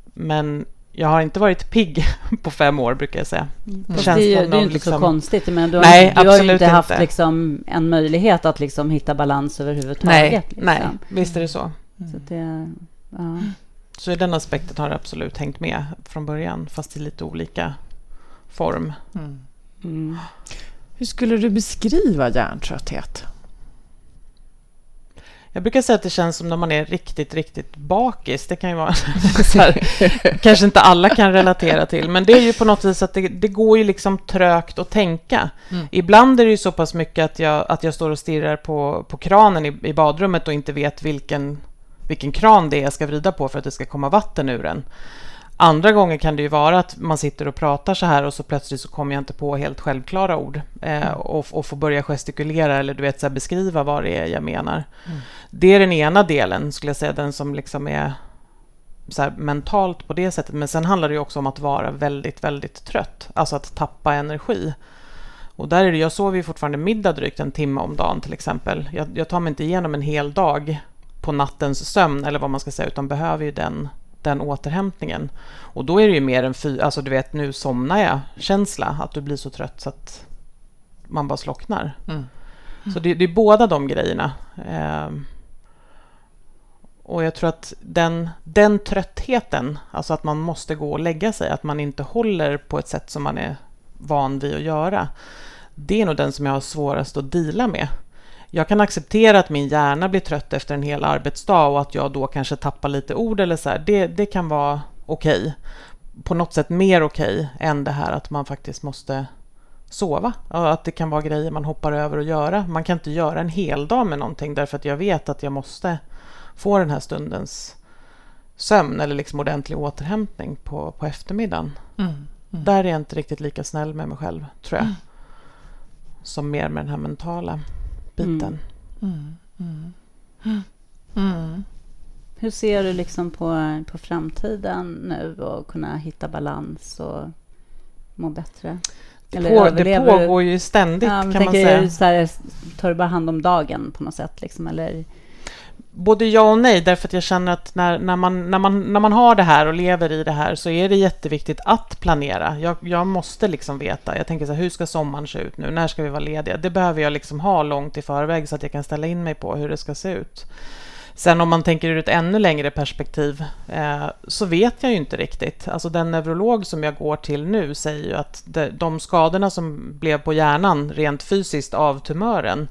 [0.04, 2.04] Men jag har inte varit pigg
[2.42, 3.48] på fem år, brukar jag säga.
[3.66, 3.84] Mm.
[3.88, 4.92] Det, känns det, är, det är inte liksom...
[4.92, 5.46] så konstigt.
[5.46, 9.14] Men du har, nej, du har ju inte haft Liksom, en möjlighet att liksom hitta
[9.14, 10.04] balans överhuvudtaget.
[10.04, 10.64] Nej, liksom.
[10.64, 11.70] nej visst är det så.
[12.00, 12.12] Mm.
[12.12, 12.72] Så, det,
[13.18, 13.38] ja.
[13.98, 17.74] så i den aspekten har det absolut hängt med från början, fast i lite olika
[18.48, 18.92] form.
[19.14, 19.40] Mm.
[19.84, 20.18] mm.
[20.96, 23.24] Hur skulle du beskriva hjärntrötthet?
[25.54, 28.46] Jag brukar säga att det känns som när man är riktigt, riktigt bakis.
[28.46, 28.94] Det kan ju vara
[29.54, 29.72] här,
[30.42, 33.28] kanske inte alla kan relatera till, men det är ju på något vis att det,
[33.28, 35.50] det går ju liksom trögt att tänka.
[35.70, 35.86] Mm.
[35.90, 39.06] Ibland är det ju så pass mycket att jag, att jag står och stirrar på,
[39.08, 41.58] på kranen i, i badrummet och inte vet vilken,
[42.08, 44.62] vilken kran det är jag ska vrida på för att det ska komma vatten ur
[44.62, 44.84] den.
[45.56, 48.42] Andra gånger kan det ju vara att man sitter och pratar så här och så
[48.42, 51.14] plötsligt så kommer jag inte på helt självklara ord eh, mm.
[51.14, 54.84] och, och får börja gestikulera eller du vet, så beskriva vad det är jag menar.
[55.06, 55.18] Mm.
[55.50, 58.12] Det är den ena delen, skulle jag säga, den som liksom är
[59.08, 60.54] så mentalt på det sättet.
[60.54, 64.14] Men sen handlar det ju också om att vara väldigt, väldigt trött, alltså att tappa
[64.14, 64.74] energi.
[65.56, 68.32] Och där är det, jag sover ju fortfarande middag drygt en timme om dagen till
[68.32, 68.88] exempel.
[68.92, 70.80] Jag, jag tar mig inte igenom en hel dag
[71.22, 73.88] på nattens sömn eller vad man ska säga, utan behöver ju den
[74.22, 75.30] den återhämtningen.
[75.50, 78.96] Och då är det ju mer en fy, alltså du vet nu somnar jag känsla,
[79.00, 80.26] att du blir så trött så att
[81.04, 81.96] man bara slocknar.
[82.08, 82.26] Mm.
[82.82, 82.94] Mm.
[82.94, 84.32] Så det, det, är båda de grejerna.
[84.68, 85.10] Eh,
[87.02, 91.50] och jag tror att den, den tröttheten, alltså att man måste gå och lägga sig,
[91.50, 93.56] att man inte håller på ett sätt som man är
[93.98, 95.08] van vid att göra,
[95.74, 97.88] det är nog den som jag har svårast att dela med
[98.54, 102.12] jag kan acceptera att min hjärna blir trött efter en hel arbetsdag och att jag
[102.12, 103.82] då kanske tappar lite ord eller så här.
[103.86, 105.40] Det, det kan vara okej.
[105.40, 105.52] Okay.
[106.22, 109.26] På något sätt mer okej okay än det här att man faktiskt måste
[109.90, 110.32] sova.
[110.48, 112.66] Att det kan vara grejer man hoppar över att göra.
[112.68, 115.52] Man kan inte göra en hel dag med någonting därför att jag vet att jag
[115.52, 115.98] måste
[116.56, 117.76] få den här stundens
[118.56, 121.78] sömn eller liksom ordentlig återhämtning på, på eftermiddagen.
[121.96, 122.26] Mm, mm.
[122.50, 124.86] Där är jag inte riktigt lika snäll med mig själv, tror jag.
[124.86, 124.96] Mm.
[126.22, 127.60] Som mer med den här mentala
[128.26, 128.58] biten.
[129.02, 129.36] Mm.
[130.44, 130.62] Mm.
[131.14, 131.64] mm.
[132.36, 137.28] Hur ser du liksom på, på framtiden nu och kunna hitta balans och
[138.14, 138.78] må bättre?
[139.32, 141.90] Eller på, det pågår ju ständigt, ja, kan man säga.
[141.90, 142.30] Så här,
[142.76, 144.42] tar du bara hand om dagen på något sätt?
[144.42, 145.04] Liksom, eller?
[145.90, 149.00] Både ja och nej, därför att jag känner att när, när, man, när, man, när
[149.00, 152.58] man har det här och lever i det här så är det jätteviktigt att planera.
[152.58, 154.16] Jag, jag måste liksom veta.
[154.16, 155.70] Jag tänker så här, hur ska sommaren se ut nu?
[155.70, 156.56] När ska vi vara lediga?
[156.56, 159.34] Det behöver jag liksom ha långt i förväg så att jag kan ställa in mig
[159.34, 160.46] på hur det ska se ut.
[161.14, 165.16] Sen om man tänker ur ett ännu längre perspektiv eh, så vet jag ju inte
[165.16, 165.68] riktigt.
[165.68, 169.92] Alltså den neurolog som jag går till nu säger ju att de, de skadorna som
[169.98, 172.68] blev på hjärnan rent fysiskt av tumören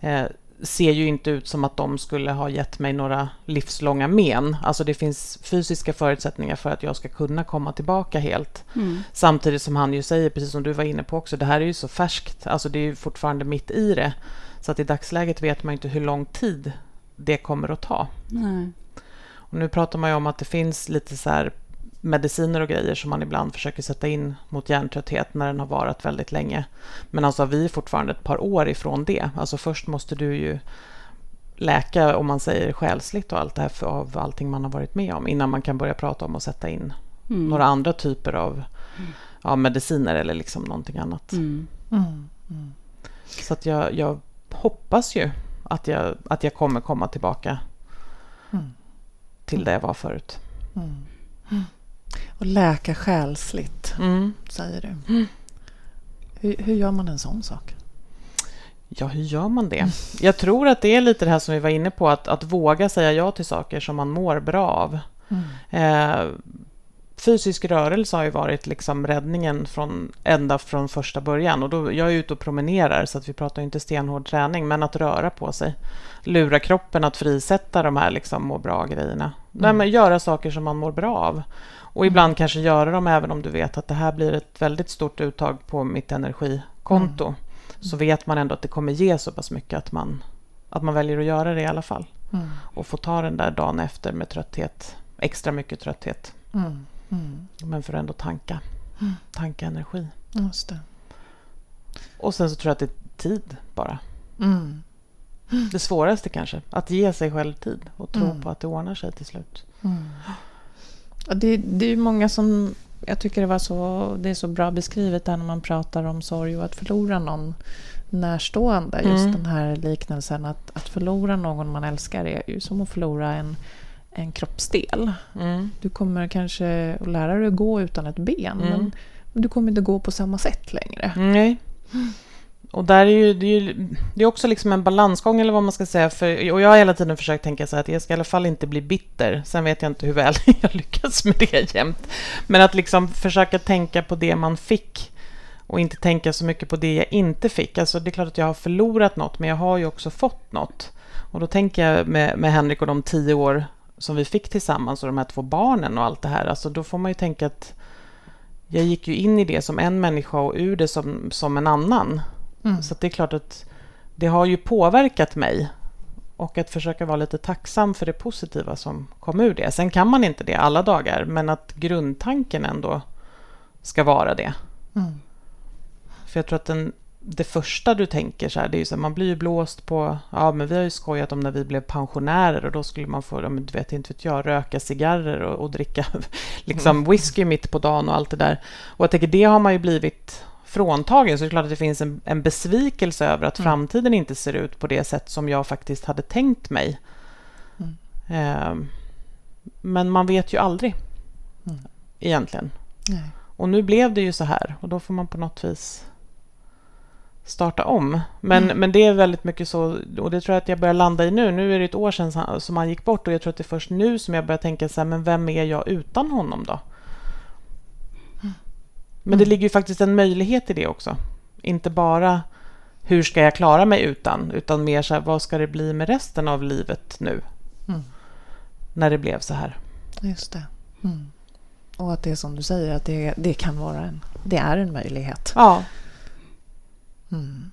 [0.00, 0.24] eh,
[0.62, 4.56] ser ju inte ut som att de skulle ha gett mig några livslånga men.
[4.62, 8.64] Alltså det finns fysiska förutsättningar för att jag ska kunna komma tillbaka helt.
[8.76, 9.02] Mm.
[9.12, 11.64] Samtidigt som han ju säger, precis som du var inne på också, det här är
[11.64, 12.46] ju så färskt.
[12.46, 14.14] Alltså det är ju fortfarande mitt i det.
[14.60, 16.72] Så att i dagsläget vet man inte hur lång tid
[17.16, 18.08] det kommer att ta.
[18.28, 18.72] Nej.
[19.50, 21.52] Och nu pratar man ju om att det finns lite så här
[22.00, 26.04] mediciner och grejer som man ibland försöker sätta in mot hjärntrötthet när den har varit
[26.04, 26.64] väldigt länge.
[27.10, 29.30] Men alltså vi är fortfarande ett par år ifrån det.
[29.36, 30.58] Alltså först måste du ju
[31.56, 34.94] läka, om man säger själsligt och allt det här för, av allting man har varit
[34.94, 36.92] med om innan man kan börja prata om att sätta in
[37.30, 37.48] mm.
[37.48, 39.10] några andra typer av mm.
[39.42, 41.32] ja, mediciner eller liksom någonting annat.
[41.32, 41.66] Mm.
[41.90, 42.28] mm.
[42.50, 42.74] mm.
[43.26, 44.20] Så att jag, jag,
[44.52, 45.30] hoppas ju
[45.62, 47.58] att jag, att jag kommer komma tillbaka
[48.52, 48.72] mm.
[49.44, 50.38] till det jag var förut.
[52.40, 54.32] Och läka själsligt, mm.
[54.48, 55.12] säger du.
[55.12, 55.26] Mm.
[56.40, 57.74] Hur, hur, gör man en sån sak?
[58.88, 59.86] Ja, hur gör man det?
[60.20, 62.44] Jag tror att det är lite det här som vi var inne på, att, att
[62.44, 64.98] våga säga ja till saker som man mår bra av.
[65.28, 65.42] Mm.
[65.70, 66.32] Eh,
[67.16, 71.62] fysisk rörelse har ju varit liksom räddningen från, ända från första början.
[71.62, 74.82] Och då, jag är ute och promenerar, så att vi pratar inte stenhård träning, men
[74.82, 75.74] att röra på sig.
[76.22, 79.32] Lura kroppen att frisätta de här liksom må bra-grejerna.
[79.60, 79.88] Mm.
[79.88, 81.42] göra saker som man mår bra av.
[81.92, 84.90] Och ibland kanske göra dem även om du vet att det här blir ett väldigt
[84.90, 87.24] stort uttag på mitt energikonto.
[87.24, 87.38] Mm.
[87.80, 90.24] Så vet man ändå att det kommer ge så pass mycket att man,
[90.68, 92.06] att man väljer att göra det i alla fall.
[92.32, 92.48] Mm.
[92.74, 96.34] Och få ta den där dagen efter med trötthet, extra mycket trötthet.
[96.54, 96.86] Mm.
[97.08, 97.48] Mm.
[97.64, 98.60] Men för att ändå tanka,
[99.00, 99.14] mm.
[99.32, 100.06] tanka energi.
[100.32, 100.78] Just det.
[102.18, 103.98] Och sen så tror jag att det är tid bara.
[104.38, 104.82] Mm.
[105.72, 109.12] Det svåraste kanske, att ge sig själv tid och tro på att det ordnar sig
[109.12, 109.66] till slut.
[111.26, 111.38] Mm.
[111.38, 112.74] Det, det är många som...
[113.06, 116.22] Jag tycker det, var så, det är så bra beskrivet där när man pratar om
[116.22, 117.54] sorg och att förlora någon
[118.10, 118.98] närstående.
[118.98, 119.32] Just mm.
[119.32, 123.56] den här liknelsen att, att förlora någon man älskar är ju som att förlora en,
[124.10, 125.12] en kroppsdel.
[125.40, 125.70] Mm.
[125.80, 128.68] Du kommer kanske att lära dig att gå utan ett ben, mm.
[128.68, 128.92] men,
[129.32, 131.12] men, du kommer inte gå på samma sätt längre.
[131.16, 131.56] Nej.
[132.70, 135.62] Och där är ju, det, är ju, det är också liksom en balansgång eller vad
[135.62, 136.10] man ska säga.
[136.10, 138.24] För, och jag har hela tiden försökt tänka så här att jag ska i alla
[138.24, 139.42] fall inte bli bitter.
[139.46, 142.08] Sen vet jag inte hur väl jag lyckas med det jämt.
[142.46, 145.12] Men att liksom försöka tänka på det man fick
[145.66, 147.78] och inte tänka så mycket på det jag inte fick.
[147.78, 150.52] Alltså det är klart att jag har förlorat något, men jag har ju också fått
[150.52, 150.92] något.
[151.30, 153.64] Och då tänker jag med, med Henrik och de tio år
[153.98, 156.46] som vi fick tillsammans och de här två barnen och allt det här.
[156.46, 157.74] Alltså då får man ju tänka att
[158.66, 161.66] jag gick ju in i det som en människa och ur det som, som en
[161.66, 162.20] annan.
[162.64, 162.82] Mm.
[162.82, 163.64] Så det är klart att
[164.14, 165.68] det har ju påverkat mig.
[166.36, 169.70] Och att försöka vara lite tacksam för det positiva som kom ur det.
[169.70, 173.00] Sen kan man inte det alla dagar, men att grundtanken ändå
[173.82, 174.54] ska vara det.
[174.94, 175.20] Mm.
[176.26, 178.94] För jag tror att den, det första du tänker så här, det är ju så
[178.94, 181.64] här, man blir ju blåst på, ja men vi har ju skojat om när vi
[181.64, 185.58] blev pensionärer och då skulle man få, du vet inte vet jag, röka cigarrer och,
[185.58, 186.06] och dricka
[186.64, 187.10] liksom mm.
[187.10, 188.62] whisky mitt på dagen och allt det där.
[188.84, 191.76] Och jag tänker det har man ju blivit fråntagen så det är klart att det
[191.76, 193.64] finns en, en besvikelse över att mm.
[193.64, 197.00] framtiden inte ser ut på det sätt som jag faktiskt hade tänkt mig.
[197.78, 197.96] Mm.
[198.28, 198.86] Eh,
[199.80, 200.94] men man vet ju aldrig
[201.66, 201.78] mm.
[202.20, 202.70] egentligen.
[203.08, 203.30] Nej.
[203.56, 206.04] Och nu blev det ju så här och då får man på något vis
[207.44, 208.20] starta om.
[208.40, 208.78] Men, mm.
[208.78, 211.30] men det är väldigt mycket så, och det tror jag att jag börjar landa i
[211.30, 211.50] nu.
[211.50, 213.62] Nu är det ett år sedan som han gick bort och jag tror att det
[213.62, 216.64] är först nu som jag börjar tänka så här, men vem är jag utan honom
[216.66, 216.80] då?
[219.22, 221.16] Men det ligger ju faktiskt en möjlighet i det också.
[221.62, 222.42] Inte bara
[223.02, 226.08] hur ska jag klara mig utan, utan mer så här, vad ska det bli med
[226.08, 227.42] resten av livet nu?
[227.88, 228.00] Mm.
[228.92, 229.78] När det blev så här.
[230.20, 230.62] Just det.
[231.04, 231.32] Mm.
[231.96, 234.76] Och att det är som du säger, att det, det kan vara en, det är
[234.76, 235.52] en möjlighet.
[235.54, 235.84] Ja.
[237.32, 237.70] Mm.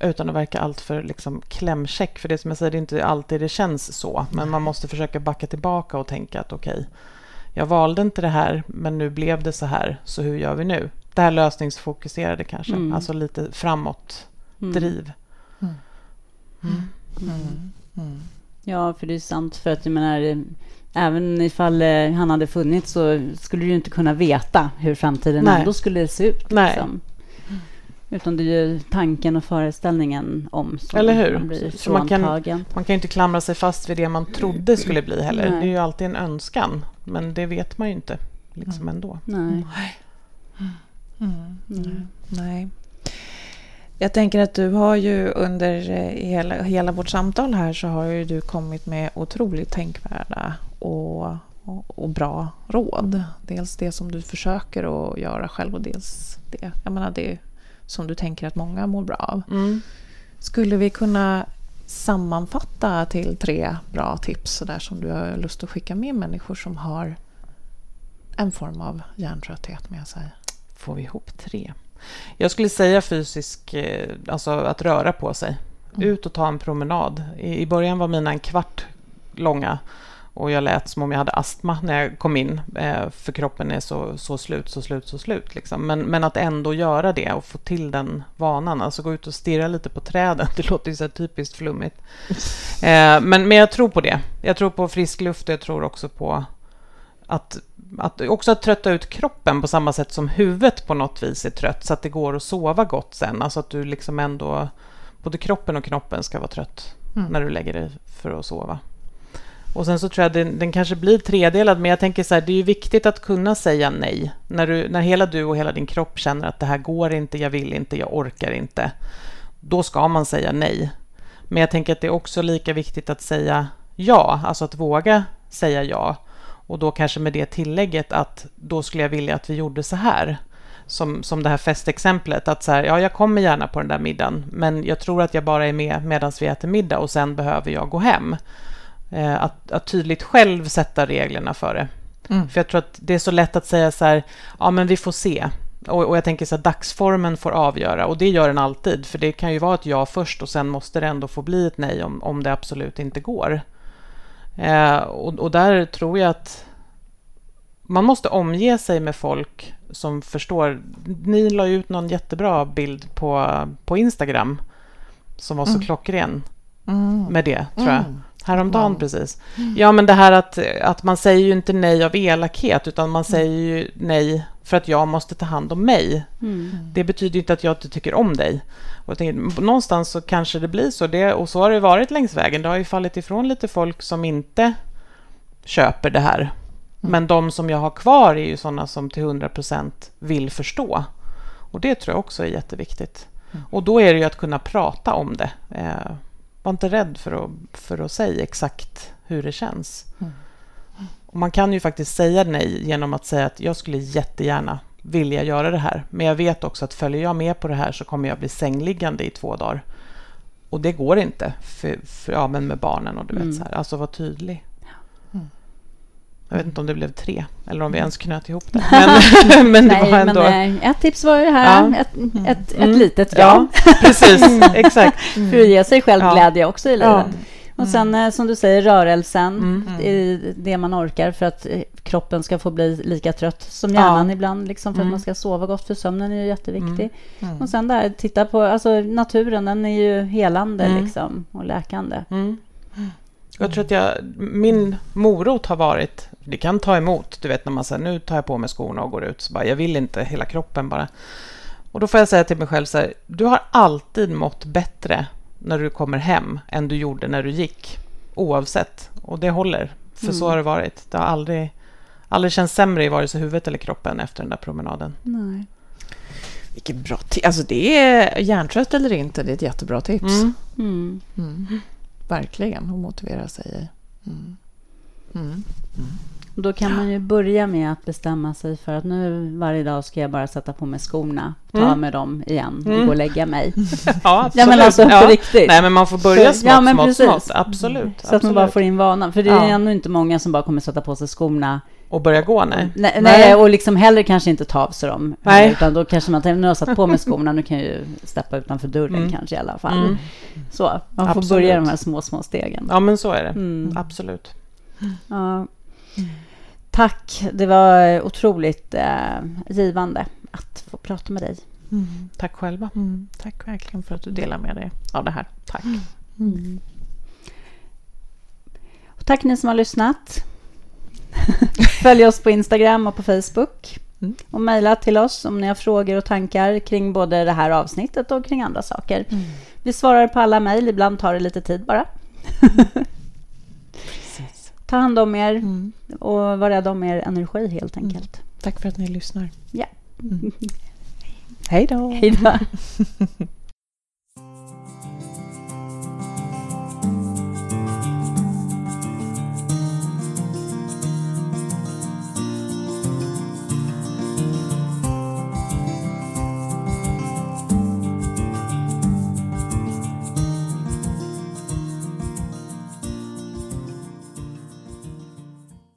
[0.00, 2.18] Utan att verka alltför liksom klämkäck.
[2.18, 4.26] För det som jag säger, det är inte alltid det känns så.
[4.30, 6.84] Men man måste försöka backa tillbaka och tänka att okej, okay,
[7.54, 10.64] jag valde inte det här, men nu blev det så här, så hur gör vi
[10.64, 10.90] nu?
[11.14, 12.92] Det här lösningsfokuserade kanske, mm.
[12.92, 14.28] alltså lite framåt
[14.60, 14.72] mm.
[14.72, 15.12] driv.
[15.60, 15.74] Mm.
[17.20, 17.72] Mm.
[17.96, 18.20] Mm.
[18.64, 20.44] Ja, för det är sant, för att jag menar,
[20.92, 25.58] även ifall eh, han hade funnits så skulle du inte kunna veta hur framtiden Nej.
[25.58, 26.52] ändå skulle se ut.
[26.52, 27.00] Liksom.
[28.12, 31.38] Utan det är ju tanken och föreställningen om som Eller hur?
[31.38, 32.20] man blir så man kan,
[32.74, 35.50] man kan inte klamra sig fast vid det man trodde skulle bli heller.
[35.50, 35.60] Nej.
[35.60, 38.18] Det är ju alltid en önskan, men det vet man ju inte
[38.54, 39.18] liksom ändå.
[39.24, 39.64] Nej.
[41.20, 41.58] Mm.
[41.70, 42.08] Mm.
[42.28, 42.68] Nej.
[43.98, 48.04] Jag tänker att du har ju under eh, hela, hela vårt samtal här så har
[48.04, 51.26] ju du kommit med otroligt tänkvärda och,
[51.64, 53.22] och, och, bra råd.
[53.42, 56.72] Dels det som du försöker att göra själv och dels det.
[56.84, 57.38] Jag menar, det
[57.92, 59.42] som du tänker att många mår bra av.
[59.50, 59.80] Mm.
[60.38, 61.46] Skulle vi kunna
[61.86, 66.54] sammanfatta till tre bra tips så där som du har lust att skicka med människor
[66.54, 67.16] som har
[68.36, 70.22] en form av hjärntrötthet med sig?
[70.76, 71.72] Får vi ihop tre?
[72.36, 75.58] Jag skulle säga fysisk, eh, alltså att röra på sig.
[75.96, 76.08] Mm.
[76.08, 77.22] Ut och ta en promenad.
[77.38, 78.86] I början var mina en kvart
[79.32, 79.78] långa
[80.34, 83.70] och jag lät som om jag hade astma när jag kom in, eh, för kroppen
[83.70, 85.54] är så, så slut, så slut, så slut.
[85.54, 85.86] Liksom.
[85.86, 89.34] Men, men att ändå göra det och få till den vanan, alltså gå ut och
[89.34, 91.96] stirra lite på träden, det låter ju så typiskt flummigt.
[92.82, 94.20] Eh, men, men jag tror på det.
[94.40, 96.44] Jag tror på frisk luft och jag tror också på
[97.26, 97.58] att,
[97.98, 101.50] att, också att trötta ut kroppen på samma sätt som huvudet på något vis är
[101.50, 103.42] trött, så att det går att sova gott sen.
[103.42, 104.68] Alltså att du liksom ändå,
[105.22, 107.32] både kroppen och knoppen ska vara trött mm.
[107.32, 108.78] när du lägger dig för att sova.
[109.74, 112.40] Och sen så tror jag den, den kanske blir tredelad, men jag tänker så här,
[112.40, 114.32] det är ju viktigt att kunna säga nej.
[114.48, 117.38] När, du, när hela du och hela din kropp känner att det här går inte,
[117.38, 118.92] jag vill inte, jag orkar inte.
[119.60, 120.90] då ska man säga nej.
[121.42, 125.24] Men jag tänker att det är också lika viktigt att säga ja, alltså att våga
[125.50, 126.16] säga ja.
[126.66, 129.96] Och då kanske med det tillägget att då skulle jag vilja att vi gjorde så
[129.96, 130.36] här.
[130.86, 133.98] Som, som det här festexemplet, att så här, ja, jag kommer gärna på den där
[133.98, 137.36] middagen, men jag tror att jag bara är med medan vi äter middag och sen
[137.36, 138.36] behöver jag gå hem.
[139.12, 141.88] Eh, att, att tydligt själv sätta reglerna för det.
[142.34, 142.48] Mm.
[142.48, 144.22] För jag tror att det är så lätt att säga så här,
[144.58, 145.48] ja men vi får se.
[145.88, 149.06] Och, och jag tänker så här, dagsformen får avgöra och det gör den alltid.
[149.06, 151.66] För det kan ju vara ett ja först och sen måste det ändå få bli
[151.66, 153.60] ett nej om, om det absolut inte går.
[154.56, 156.64] Eh, och, och där tror jag att
[157.82, 160.82] man måste omge sig med folk som förstår.
[161.24, 164.62] Ni la ut någon jättebra bild på, på Instagram
[165.36, 165.82] som var så mm.
[165.82, 166.42] klockren
[166.86, 167.26] mm.
[167.30, 168.04] med det, tror jag.
[168.44, 168.56] Mm.
[168.56, 168.98] Häromdagen wow.
[168.98, 169.40] precis.
[169.76, 173.24] Ja, men det här att, att man säger ju inte nej av elakhet, utan man
[173.24, 176.24] säger ju nej för att jag måste ta hand om mig.
[176.42, 176.70] Mm.
[176.92, 178.60] Det betyder inte att jag inte tycker om dig.
[179.06, 182.34] Och tänker, någonstans så kanske det blir så, det, och så har det varit längs
[182.34, 182.62] vägen.
[182.62, 184.72] Det har ju fallit ifrån lite folk som inte
[185.64, 186.40] köper det här.
[186.40, 186.52] Mm.
[187.00, 191.04] Men de som jag har kvar är ju sådana som till 100% vill förstå.
[191.72, 193.28] Och det tror jag också är jätteviktigt.
[193.52, 193.64] Mm.
[193.70, 195.50] Och då är det ju att kunna prata om det.
[195.70, 196.12] Eh,
[196.62, 200.06] var inte rädd för att, för att säga exakt hur det känns.
[200.18, 200.32] Mm.
[201.26, 205.42] Och man kan ju faktiskt säga nej genom att säga att jag skulle jättegärna vilja
[205.42, 206.04] göra det här.
[206.10, 208.48] Men jag vet också att följer jag med på det här så kommer jag bli
[208.48, 209.84] sängliggande i två dagar.
[210.70, 213.54] Och det går inte för, för ja, men med barnen och du vet mm.
[213.54, 213.72] så här.
[213.72, 214.64] Alltså var tydlig.
[216.52, 216.58] Mm.
[216.58, 218.84] Jag vet inte om det blev tre eller om vi ens knöt ihop det.
[218.90, 220.42] Men, men det Nej, var ändå...
[220.42, 221.96] Men, eh, ett tips var ju det här, ja.
[221.96, 222.08] ett,
[222.46, 222.98] ett, ett mm.
[222.98, 223.68] litet ja.
[223.84, 223.92] ja.
[224.00, 224.42] precis,
[224.74, 225.20] exakt.
[225.20, 227.26] För att ge sig själv glädje också i livet.
[227.76, 228.26] Och sen mm.
[228.26, 230.00] Eh, som du säger, rörelsen, mm.
[230.00, 234.28] i det man orkar för att eh, kroppen ska få bli lika trött som hjärnan
[234.28, 234.32] ja.
[234.32, 235.08] ibland, liksom, för mm.
[235.08, 237.10] att man ska sova gott, för sömnen är ju jätteviktig.
[237.38, 237.50] Mm.
[237.52, 237.62] mm.
[237.62, 241.04] Och sen där, titta på alltså, naturen, den är ju helande mm.
[241.04, 242.16] liksom, och läkande.
[243.62, 247.72] Jag tror att jag, min morot har varit, det kan ta emot, du vet när
[247.72, 249.96] man säger nu tar jag på mig skorna och går ut, så bara, jag vill
[249.96, 251.08] inte hela kroppen bara.
[251.92, 255.26] Och då får jag säga till mig själv så här, du har alltid mått bättre
[255.58, 257.98] när du kommer hem än du gjorde när du gick.
[258.34, 259.10] Oavsett.
[259.22, 259.94] Och det håller.
[260.14, 260.34] För mm.
[260.34, 261.10] så har det varit.
[261.10, 261.72] Det har aldrig,
[262.28, 265.14] aldrig känts sämre i vare sig huvudet eller kroppen efter den där promenaden.
[265.22, 265.66] Nej.
[266.74, 267.46] Vilket bra tips.
[267.46, 270.42] Alltså det är hjärntrött eller inte, det är ett jättebra tips.
[270.78, 271.20] Mm.
[271.36, 271.80] Mm.
[272.32, 273.88] Verkligen, att motivera sig.
[274.26, 274.56] Mm.
[275.34, 275.64] Mm.
[276.54, 280.20] Då kan man ju börja med att bestämma sig för att nu varje dag ska
[280.20, 282.00] jag bara sätta på mig skorna, ta mm.
[282.00, 283.06] med dem igen och mm.
[283.06, 283.72] gå och lägga mig.
[284.24, 284.54] ja, absolut.
[284.54, 285.68] Ja, men alltså riktigt.
[285.68, 287.50] Nej, men man får börja smått, ja, men smått, smått.
[287.54, 288.04] Absolut.
[288.04, 288.34] Så absolut.
[288.34, 289.32] att man bara får in vanan.
[289.32, 289.68] För det är ja.
[289.68, 291.80] ändå inte många som bara kommer sätta på sig skorna
[292.12, 292.88] och börja gå, nej.
[292.94, 293.18] nej.
[293.22, 295.36] Nej, och liksom heller kanske inte ta av sig dem.
[295.42, 295.70] Nej.
[295.70, 297.86] Utan då kanske man tänker, nu har jag satt på mig skorna, nu kan jag
[297.86, 299.30] ju steppa utanför dörren mm.
[299.30, 299.98] kanske i alla fall.
[299.98, 300.16] Mm.
[300.70, 301.48] Så, man får Absolut.
[301.48, 302.86] börja de här små, små stegen.
[302.90, 303.48] Ja, men så är det.
[303.48, 303.96] Mm.
[303.96, 304.54] Absolut.
[305.26, 305.66] Ja.
[306.90, 311.56] Tack, det var otroligt eh, givande att få prata med dig.
[311.92, 312.28] Mm.
[312.36, 312.90] Tack själva.
[312.94, 313.28] Mm.
[313.38, 315.48] Tack verkligen för att du delar med dig av det här.
[315.64, 315.84] Tack.
[315.84, 316.00] Mm.
[316.38, 316.80] mm.
[319.06, 320.44] Och tack ni som har lyssnat.
[322.02, 323.98] Följ oss på Instagram och på Facebook.
[324.20, 324.34] Mm.
[324.50, 328.30] Och mejla till oss om ni har frågor och tankar kring både det här avsnittet
[328.30, 329.24] och kring andra saker.
[329.30, 329.44] Mm.
[329.82, 332.04] Vi svarar på alla mejl, ibland tar det lite tid bara.
[334.86, 335.92] Ta hand om er mm.
[336.20, 338.08] och var rädda om er energi helt mm.
[338.08, 338.40] enkelt.
[338.60, 339.50] Tack för att ni lyssnar.
[339.70, 339.86] Ja.
[340.22, 340.52] Mm.
[341.68, 342.10] Hej då.
[342.10, 342.58] Hej då.